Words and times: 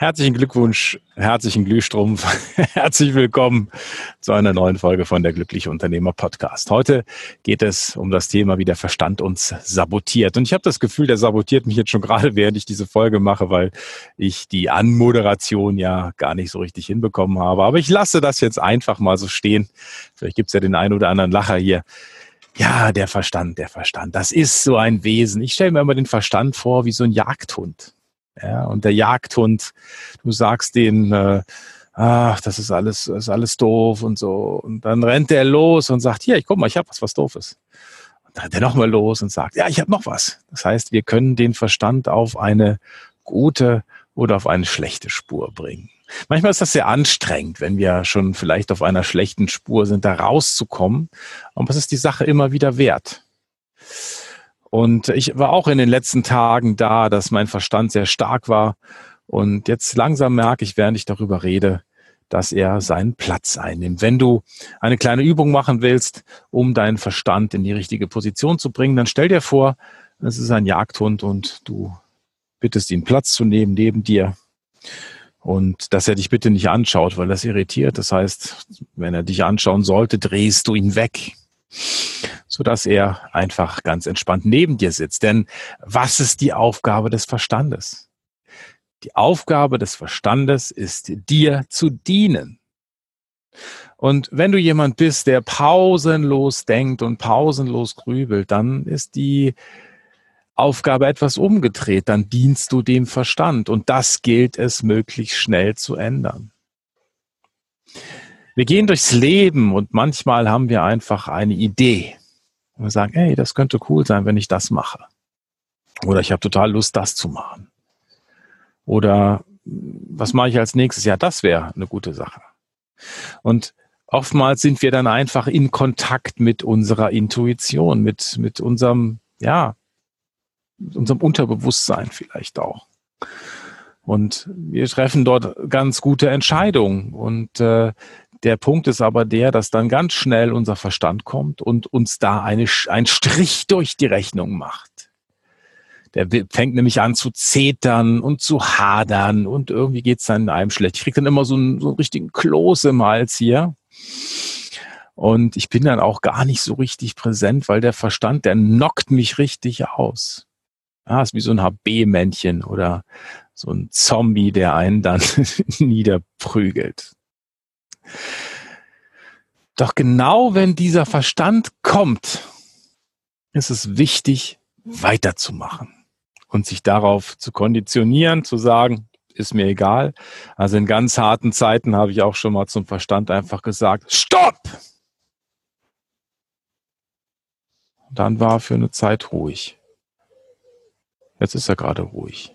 Herzlichen 0.00 0.34
Glückwunsch, 0.34 1.00
herzlichen 1.16 1.64
Glühstrumpf, 1.64 2.24
herzlich 2.56 3.14
willkommen 3.14 3.68
zu 4.20 4.32
einer 4.32 4.52
neuen 4.52 4.78
Folge 4.78 5.04
von 5.04 5.24
der 5.24 5.32
Glückliche 5.32 5.72
Unternehmer 5.72 6.12
Podcast. 6.12 6.70
Heute 6.70 7.04
geht 7.42 7.62
es 7.62 7.96
um 7.96 8.12
das 8.12 8.28
Thema, 8.28 8.58
wie 8.58 8.64
der 8.64 8.76
Verstand 8.76 9.20
uns 9.20 9.52
sabotiert. 9.64 10.36
Und 10.36 10.44
ich 10.44 10.52
habe 10.52 10.62
das 10.62 10.78
Gefühl, 10.78 11.08
der 11.08 11.16
sabotiert 11.16 11.66
mich 11.66 11.74
jetzt 11.74 11.90
schon 11.90 12.00
gerade, 12.00 12.36
während 12.36 12.56
ich 12.56 12.64
diese 12.64 12.86
Folge 12.86 13.18
mache, 13.18 13.50
weil 13.50 13.72
ich 14.16 14.46
die 14.46 14.70
Anmoderation 14.70 15.78
ja 15.78 16.12
gar 16.16 16.36
nicht 16.36 16.52
so 16.52 16.60
richtig 16.60 16.86
hinbekommen 16.86 17.40
habe. 17.40 17.64
Aber 17.64 17.78
ich 17.78 17.88
lasse 17.88 18.20
das 18.20 18.38
jetzt 18.38 18.62
einfach 18.62 19.00
mal 19.00 19.16
so 19.16 19.26
stehen. 19.26 19.68
Vielleicht 20.14 20.36
gibt's 20.36 20.52
ja 20.52 20.60
den 20.60 20.76
einen 20.76 20.94
oder 20.94 21.08
anderen 21.08 21.32
Lacher 21.32 21.56
hier. 21.56 21.82
Ja, 22.56 22.92
der 22.92 23.08
Verstand, 23.08 23.58
der 23.58 23.68
Verstand, 23.68 24.14
das 24.14 24.30
ist 24.30 24.62
so 24.62 24.76
ein 24.76 25.02
Wesen. 25.02 25.42
Ich 25.42 25.54
stelle 25.54 25.72
mir 25.72 25.80
immer 25.80 25.96
den 25.96 26.06
Verstand 26.06 26.54
vor 26.54 26.84
wie 26.84 26.92
so 26.92 27.02
ein 27.02 27.10
Jagdhund. 27.10 27.94
Ja, 28.42 28.64
und 28.64 28.84
der 28.84 28.94
Jagdhund, 28.94 29.70
du 30.22 30.32
sagst 30.32 30.74
den, 30.74 31.12
äh, 31.12 31.42
ach, 31.92 32.40
das 32.40 32.58
ist 32.58 32.70
alles, 32.70 33.08
ist 33.08 33.28
alles 33.28 33.56
doof 33.56 34.02
und 34.02 34.18
so. 34.18 34.60
Und 34.62 34.84
dann 34.84 35.02
rennt 35.02 35.30
der 35.30 35.44
los 35.44 35.90
und 35.90 36.00
sagt, 36.00 36.22
hier, 36.22 36.36
ich 36.36 36.46
guck 36.46 36.58
mal, 36.58 36.66
ich 36.66 36.76
habe 36.76 36.88
was, 36.88 37.02
was 37.02 37.14
doof 37.14 37.36
ist. 37.36 37.58
Und 38.26 38.36
dann 38.36 38.42
rennt 38.42 38.54
er 38.54 38.60
nochmal 38.60 38.88
los 38.88 39.22
und 39.22 39.30
sagt, 39.30 39.56
ja, 39.56 39.68
ich 39.68 39.80
habe 39.80 39.90
noch 39.90 40.06
was. 40.06 40.40
Das 40.50 40.64
heißt, 40.64 40.92
wir 40.92 41.02
können 41.02 41.36
den 41.36 41.54
Verstand 41.54 42.08
auf 42.08 42.38
eine 42.38 42.78
gute 43.24 43.84
oder 44.14 44.36
auf 44.36 44.46
eine 44.46 44.64
schlechte 44.64 45.10
Spur 45.10 45.52
bringen. 45.52 45.90
Manchmal 46.28 46.50
ist 46.50 46.60
das 46.60 46.72
sehr 46.72 46.86
anstrengend, 46.86 47.60
wenn 47.60 47.76
wir 47.76 48.04
schon 48.04 48.34
vielleicht 48.34 48.72
auf 48.72 48.82
einer 48.82 49.04
schlechten 49.04 49.48
Spur 49.48 49.84
sind, 49.84 50.04
da 50.04 50.14
rauszukommen. 50.14 51.08
Aber 51.54 51.70
es 51.70 51.76
ist 51.76 51.90
die 51.90 51.96
Sache 51.96 52.24
immer 52.24 52.52
wieder 52.52 52.78
wert. 52.78 53.24
Und 54.70 55.08
ich 55.08 55.38
war 55.38 55.50
auch 55.50 55.68
in 55.68 55.78
den 55.78 55.88
letzten 55.88 56.22
Tagen 56.22 56.76
da, 56.76 57.08
dass 57.08 57.30
mein 57.30 57.46
Verstand 57.46 57.92
sehr 57.92 58.06
stark 58.06 58.48
war. 58.48 58.76
Und 59.26 59.68
jetzt 59.68 59.96
langsam 59.96 60.34
merke 60.34 60.64
ich, 60.64 60.76
während 60.76 60.96
ich 60.96 61.04
darüber 61.04 61.42
rede, 61.42 61.82
dass 62.28 62.52
er 62.52 62.80
seinen 62.80 63.14
Platz 63.14 63.56
einnimmt. 63.56 64.02
Wenn 64.02 64.18
du 64.18 64.42
eine 64.80 64.98
kleine 64.98 65.22
Übung 65.22 65.50
machen 65.50 65.80
willst, 65.80 66.24
um 66.50 66.74
deinen 66.74 66.98
Verstand 66.98 67.54
in 67.54 67.64
die 67.64 67.72
richtige 67.72 68.06
Position 68.06 68.58
zu 68.58 68.70
bringen, 68.70 68.96
dann 68.96 69.06
stell 69.06 69.28
dir 69.28 69.40
vor, 69.40 69.76
es 70.20 70.38
ist 70.38 70.50
ein 70.50 70.66
Jagdhund 70.66 71.22
und 71.22 71.66
du 71.68 71.96
bittest 72.60 72.90
ihn 72.90 73.04
Platz 73.04 73.32
zu 73.32 73.44
nehmen 73.44 73.74
neben 73.74 74.02
dir 74.02 74.36
und 75.40 75.92
dass 75.94 76.08
er 76.08 76.16
dich 76.16 76.28
bitte 76.28 76.50
nicht 76.50 76.68
anschaut, 76.68 77.16
weil 77.16 77.28
das 77.28 77.44
irritiert. 77.44 77.98
Das 77.98 78.12
heißt, 78.12 78.66
wenn 78.96 79.14
er 79.14 79.22
dich 79.22 79.44
anschauen 79.44 79.82
sollte, 79.82 80.18
drehst 80.18 80.66
du 80.68 80.74
ihn 80.74 80.94
weg 80.94 81.32
sodass 82.58 82.86
er 82.86 83.32
einfach 83.32 83.84
ganz 83.84 84.06
entspannt 84.06 84.44
neben 84.44 84.78
dir 84.78 84.90
sitzt. 84.90 85.22
Denn 85.22 85.46
was 85.78 86.18
ist 86.18 86.40
die 86.40 86.52
Aufgabe 86.52 87.08
des 87.08 87.24
Verstandes? 87.24 88.10
Die 89.04 89.14
Aufgabe 89.14 89.78
des 89.78 89.94
Verstandes 89.94 90.72
ist, 90.72 91.12
dir 91.30 91.66
zu 91.68 91.88
dienen. 91.88 92.58
Und 93.96 94.28
wenn 94.32 94.50
du 94.50 94.58
jemand 94.58 94.96
bist, 94.96 95.28
der 95.28 95.40
pausenlos 95.40 96.64
denkt 96.64 97.02
und 97.02 97.18
pausenlos 97.18 97.94
grübelt, 97.94 98.50
dann 98.50 98.86
ist 98.86 99.14
die 99.14 99.54
Aufgabe 100.56 101.06
etwas 101.06 101.38
umgedreht, 101.38 102.08
dann 102.08 102.28
dienst 102.28 102.72
du 102.72 102.82
dem 102.82 103.06
Verstand. 103.06 103.68
Und 103.68 103.88
das 103.88 104.20
gilt 104.22 104.58
es 104.58 104.82
möglichst 104.82 105.36
schnell 105.36 105.76
zu 105.76 105.94
ändern. 105.94 106.50
Wir 108.56 108.64
gehen 108.64 108.88
durchs 108.88 109.12
Leben 109.12 109.72
und 109.72 109.94
manchmal 109.94 110.50
haben 110.50 110.68
wir 110.68 110.82
einfach 110.82 111.28
eine 111.28 111.54
Idee. 111.54 112.16
Und 112.78 112.84
wir 112.84 112.90
sagen, 112.90 113.12
hey, 113.12 113.34
das 113.34 113.54
könnte 113.54 113.78
cool 113.88 114.06
sein, 114.06 114.24
wenn 114.24 114.36
ich 114.36 114.48
das 114.48 114.70
mache. 114.70 115.04
Oder 116.06 116.20
ich 116.20 116.30
habe 116.30 116.40
total 116.40 116.70
Lust, 116.70 116.96
das 116.96 117.16
zu 117.16 117.28
machen. 117.28 117.70
Oder 118.84 119.44
was 119.64 120.32
mache 120.32 120.48
ich 120.48 120.58
als 120.58 120.74
nächstes? 120.74 121.04
Ja, 121.04 121.16
das 121.16 121.42
wäre 121.42 121.74
eine 121.74 121.86
gute 121.86 122.14
Sache. 122.14 122.40
Und 123.42 123.74
oftmals 124.06 124.62
sind 124.62 124.80
wir 124.80 124.90
dann 124.90 125.06
einfach 125.06 125.48
in 125.48 125.70
Kontakt 125.70 126.40
mit 126.40 126.62
unserer 126.62 127.10
Intuition, 127.10 128.02
mit, 128.02 128.36
mit 128.38 128.60
unserem, 128.60 129.18
ja, 129.40 129.74
unserem 130.78 131.20
Unterbewusstsein 131.20 132.06
vielleicht 132.06 132.58
auch. 132.58 132.86
Und 134.02 134.48
wir 134.54 134.86
treffen 134.86 135.26
dort 135.26 135.54
ganz 135.68 136.00
gute 136.00 136.30
Entscheidungen. 136.30 137.12
Und 137.12 137.60
äh, 137.60 137.92
der 138.42 138.56
Punkt 138.56 138.86
ist 138.88 139.00
aber 139.00 139.24
der, 139.24 139.50
dass 139.50 139.70
dann 139.70 139.88
ganz 139.88 140.12
schnell 140.12 140.52
unser 140.52 140.76
Verstand 140.76 141.24
kommt 141.24 141.62
und 141.62 141.86
uns 141.86 142.18
da 142.18 142.42
eine, 142.42 142.66
ein 142.88 143.06
Strich 143.06 143.66
durch 143.68 143.96
die 143.96 144.06
Rechnung 144.06 144.56
macht. 144.56 145.10
Der 146.14 146.26
fängt 146.50 146.74
nämlich 146.74 147.00
an 147.00 147.14
zu 147.14 147.30
zetern 147.30 148.20
und 148.20 148.40
zu 148.40 148.60
hadern 148.60 149.46
und 149.46 149.70
irgendwie 149.70 150.02
geht's 150.02 150.24
dann 150.24 150.48
einem 150.48 150.70
schlecht. 150.70 150.96
Ich 150.96 151.02
krieg 151.02 151.14
dann 151.14 151.26
immer 151.26 151.44
so 151.44 151.54
einen, 151.54 151.80
so 151.80 151.88
einen 151.88 151.96
richtigen 151.96 152.32
Kloß 152.32 152.84
im 152.84 153.02
Hals 153.02 153.36
hier. 153.36 153.74
Und 155.14 155.56
ich 155.56 155.68
bin 155.68 155.84
dann 155.84 156.00
auch 156.00 156.20
gar 156.20 156.44
nicht 156.44 156.62
so 156.62 156.74
richtig 156.74 157.14
präsent, 157.14 157.68
weil 157.68 157.80
der 157.80 157.92
Verstand, 157.92 158.44
der 158.44 158.54
knockt 158.54 159.10
mich 159.10 159.36
richtig 159.38 159.86
aus. 159.86 160.46
Ja, 161.08 161.22
ist 161.22 161.34
wie 161.34 161.40
so 161.40 161.50
ein 161.50 161.60
HB-Männchen 161.60 162.62
oder 162.62 163.02
so 163.52 163.70
ein 163.70 163.88
Zombie, 163.90 164.52
der 164.52 164.74
einen 164.74 165.02
dann 165.02 165.20
niederprügelt. 165.78 167.12
Doch 169.76 169.94
genau 169.94 170.54
wenn 170.54 170.74
dieser 170.74 171.06
Verstand 171.06 171.70
kommt, 171.82 172.42
ist 173.52 173.70
es 173.70 173.96
wichtig, 173.96 174.58
weiterzumachen 174.84 176.04
und 176.48 176.66
sich 176.66 176.82
darauf 176.82 177.38
zu 177.38 177.52
konditionieren, 177.52 178.44
zu 178.44 178.56
sagen, 178.56 179.08
ist 179.34 179.54
mir 179.54 179.66
egal. 179.66 180.14
Also 180.56 180.76
in 180.76 180.86
ganz 180.86 181.16
harten 181.16 181.52
Zeiten 181.52 181.94
habe 181.94 182.10
ich 182.10 182.22
auch 182.22 182.34
schon 182.34 182.52
mal 182.52 182.66
zum 182.66 182.86
Verstand 182.86 183.30
einfach 183.30 183.62
gesagt, 183.62 184.12
stopp! 184.12 184.58
Und 188.08 188.18
dann 188.18 188.40
war 188.40 188.58
für 188.58 188.74
eine 188.74 188.90
Zeit 188.90 189.32
ruhig. 189.32 189.78
Jetzt 191.38 191.54
ist 191.54 191.68
er 191.68 191.76
gerade 191.76 192.02
ruhig. 192.02 192.54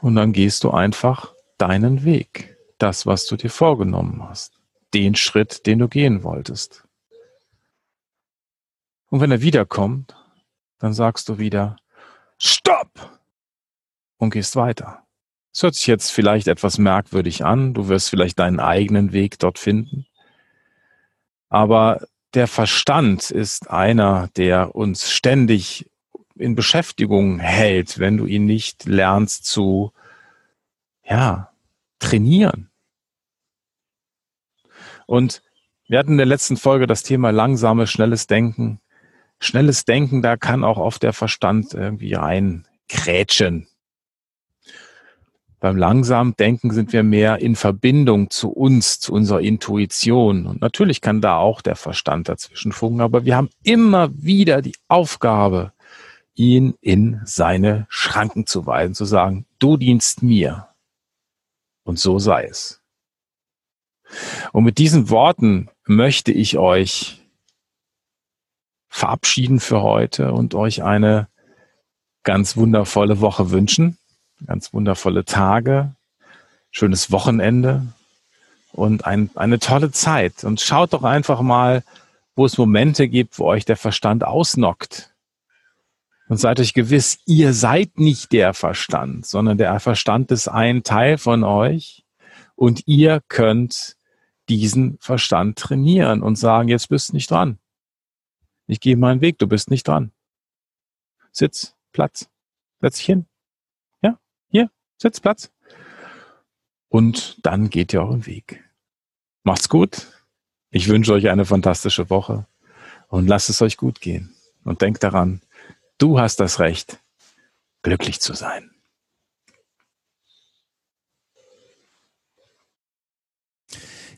Und 0.00 0.14
dann 0.16 0.32
gehst 0.32 0.64
du 0.64 0.70
einfach 0.70 1.34
deinen 1.58 2.04
Weg 2.04 2.51
das, 2.82 3.06
was 3.06 3.26
du 3.26 3.36
dir 3.36 3.50
vorgenommen 3.50 4.22
hast, 4.28 4.60
den 4.92 5.14
Schritt, 5.14 5.66
den 5.66 5.78
du 5.78 5.88
gehen 5.88 6.22
wolltest. 6.22 6.84
Und 9.08 9.20
wenn 9.20 9.30
er 9.30 9.42
wiederkommt, 9.42 10.16
dann 10.78 10.92
sagst 10.92 11.28
du 11.28 11.38
wieder, 11.38 11.76
Stopp! 12.38 13.20
Und 14.16 14.30
gehst 14.30 14.56
weiter. 14.56 15.04
Es 15.52 15.62
hört 15.62 15.74
sich 15.74 15.86
jetzt 15.86 16.10
vielleicht 16.10 16.48
etwas 16.48 16.78
merkwürdig 16.78 17.44
an, 17.44 17.74
du 17.74 17.88
wirst 17.88 18.08
vielleicht 18.08 18.38
deinen 18.38 18.58
eigenen 18.58 19.12
Weg 19.12 19.38
dort 19.38 19.58
finden. 19.58 20.06
Aber 21.48 22.06
der 22.34 22.48
Verstand 22.48 23.30
ist 23.30 23.70
einer, 23.70 24.28
der 24.36 24.74
uns 24.74 25.10
ständig 25.10 25.90
in 26.34 26.54
Beschäftigung 26.54 27.38
hält, 27.38 27.98
wenn 27.98 28.16
du 28.16 28.26
ihn 28.26 28.46
nicht 28.46 28.86
lernst 28.86 29.44
zu, 29.44 29.92
ja, 31.04 31.52
trainieren. 31.98 32.71
Und 35.12 35.42
wir 35.88 35.98
hatten 35.98 36.12
in 36.12 36.16
der 36.16 36.24
letzten 36.24 36.56
Folge 36.56 36.86
das 36.86 37.02
Thema 37.02 37.32
langsames, 37.32 37.90
schnelles 37.90 38.28
Denken. 38.28 38.80
Schnelles 39.40 39.84
Denken, 39.84 40.22
da 40.22 40.38
kann 40.38 40.64
auch 40.64 40.78
oft 40.78 41.02
der 41.02 41.12
Verstand 41.12 41.74
irgendwie 41.74 42.14
reinkrätschen. 42.14 43.68
Beim 45.60 45.76
langsamen 45.76 46.34
Denken 46.36 46.70
sind 46.70 46.94
wir 46.94 47.02
mehr 47.02 47.42
in 47.42 47.56
Verbindung 47.56 48.30
zu 48.30 48.52
uns, 48.52 49.00
zu 49.00 49.12
unserer 49.12 49.42
Intuition. 49.42 50.46
Und 50.46 50.62
natürlich 50.62 51.02
kann 51.02 51.20
da 51.20 51.36
auch 51.36 51.60
der 51.60 51.76
Verstand 51.76 52.30
dazwischen 52.30 52.72
funken, 52.72 53.02
aber 53.02 53.26
wir 53.26 53.36
haben 53.36 53.50
immer 53.62 54.08
wieder 54.14 54.62
die 54.62 54.76
Aufgabe, 54.88 55.74
ihn 56.34 56.72
in 56.80 57.20
seine 57.26 57.84
Schranken 57.90 58.46
zu 58.46 58.64
weisen, 58.64 58.94
zu 58.94 59.04
sagen, 59.04 59.44
du 59.58 59.76
dienst 59.76 60.22
mir. 60.22 60.68
Und 61.84 61.98
so 61.98 62.18
sei 62.18 62.44
es. 62.44 62.81
Und 64.52 64.64
mit 64.64 64.78
diesen 64.78 65.10
Worten 65.10 65.68
möchte 65.86 66.32
ich 66.32 66.58
euch 66.58 67.20
verabschieden 68.88 69.58
für 69.58 69.82
heute 69.82 70.32
und 70.32 70.54
euch 70.54 70.82
eine 70.82 71.28
ganz 72.24 72.56
wundervolle 72.56 73.20
Woche 73.20 73.50
wünschen, 73.50 73.98
ganz 74.46 74.72
wundervolle 74.72 75.24
Tage, 75.24 75.94
schönes 76.70 77.10
Wochenende 77.10 77.86
und 78.72 79.06
ein, 79.06 79.30
eine 79.34 79.58
tolle 79.58 79.90
Zeit. 79.90 80.44
Und 80.44 80.60
schaut 80.60 80.92
doch 80.92 81.04
einfach 81.04 81.40
mal, 81.40 81.82
wo 82.34 82.44
es 82.44 82.58
Momente 82.58 83.08
gibt, 83.08 83.38
wo 83.38 83.46
euch 83.46 83.64
der 83.64 83.76
Verstand 83.76 84.24
ausnockt, 84.24 85.10
Und 86.28 86.38
seid 86.38 86.60
euch 86.60 86.72
gewiss, 86.72 87.18
ihr 87.26 87.52
seid 87.52 87.98
nicht 87.98 88.32
der 88.32 88.54
Verstand, 88.54 89.26
sondern 89.26 89.58
der 89.58 89.78
Verstand 89.80 90.30
ist 90.30 90.48
ein 90.48 90.82
Teil 90.82 91.18
von 91.18 91.44
euch 91.44 92.04
und 92.54 92.86
ihr 92.86 93.20
könnt 93.28 93.96
diesen 94.58 94.98
Verstand 94.98 95.58
trainieren 95.58 96.22
und 96.22 96.36
sagen, 96.36 96.68
jetzt 96.68 96.88
bist 96.88 97.10
du 97.10 97.14
nicht 97.14 97.30
dran. 97.30 97.58
Ich 98.66 98.80
gehe 98.80 98.96
meinen 98.96 99.20
Weg, 99.20 99.38
du 99.38 99.46
bist 99.46 99.70
nicht 99.70 99.86
dran. 99.86 100.12
Sitz, 101.30 101.74
Platz, 101.92 102.28
setz 102.80 102.96
dich 102.96 103.06
hin. 103.06 103.26
Ja, 104.02 104.18
hier, 104.48 104.70
Sitz, 104.98 105.20
Platz. 105.20 105.50
Und 106.88 107.44
dann 107.44 107.70
geht 107.70 107.92
ihr 107.92 108.02
euren 108.02 108.26
Weg. 108.26 108.62
Macht's 109.44 109.68
gut. 109.68 110.12
Ich 110.70 110.88
wünsche 110.88 111.12
euch 111.12 111.28
eine 111.28 111.44
fantastische 111.44 112.10
Woche 112.10 112.46
und 113.08 113.26
lasst 113.26 113.50
es 113.50 113.62
euch 113.62 113.76
gut 113.76 114.00
gehen. 114.00 114.34
Und 114.64 114.80
denkt 114.80 115.02
daran, 115.02 115.42
du 115.98 116.20
hast 116.20 116.38
das 116.40 116.60
Recht, 116.60 116.98
glücklich 117.82 118.20
zu 118.20 118.34
sein. 118.34 118.71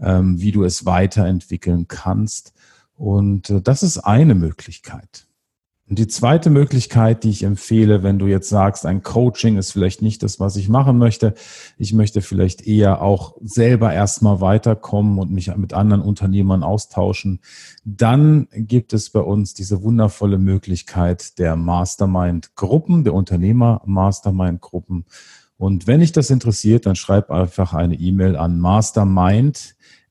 ähm, 0.00 0.40
wie 0.40 0.52
du 0.52 0.64
es 0.64 0.86
weiterentwickeln 0.86 1.88
kannst. 1.88 2.52
Und 2.96 3.50
äh, 3.50 3.60
das 3.60 3.82
ist 3.82 3.98
eine 3.98 4.34
Möglichkeit. 4.34 5.26
Und 5.86 5.98
die 5.98 6.08
zweite 6.08 6.48
Möglichkeit, 6.48 7.24
die 7.24 7.30
ich 7.30 7.42
empfehle, 7.42 8.02
wenn 8.02 8.18
du 8.18 8.26
jetzt 8.26 8.48
sagst, 8.48 8.86
ein 8.86 9.02
Coaching 9.02 9.58
ist 9.58 9.70
vielleicht 9.70 10.00
nicht 10.00 10.22
das, 10.22 10.40
was 10.40 10.56
ich 10.56 10.70
machen 10.70 10.96
möchte, 10.96 11.34
ich 11.76 11.92
möchte 11.92 12.22
vielleicht 12.22 12.66
eher 12.66 13.02
auch 13.02 13.36
selber 13.42 13.92
erstmal 13.92 14.40
weiterkommen 14.40 15.18
und 15.18 15.30
mich 15.30 15.54
mit 15.56 15.74
anderen 15.74 16.00
Unternehmern 16.00 16.62
austauschen, 16.62 17.40
dann 17.84 18.48
gibt 18.54 18.94
es 18.94 19.10
bei 19.10 19.20
uns 19.20 19.52
diese 19.52 19.82
wundervolle 19.82 20.38
Möglichkeit 20.38 21.38
der 21.38 21.54
Mastermind-Gruppen, 21.54 23.04
der 23.04 23.12
Unternehmer-Mastermind-Gruppen. 23.12 25.04
Und 25.58 25.86
wenn 25.86 26.00
dich 26.00 26.12
das 26.12 26.30
interessiert, 26.30 26.86
dann 26.86 26.96
schreib 26.96 27.30
einfach 27.30 27.74
eine 27.74 27.94
E-Mail 27.94 28.36
an 28.36 28.58
mastermind 28.58 29.73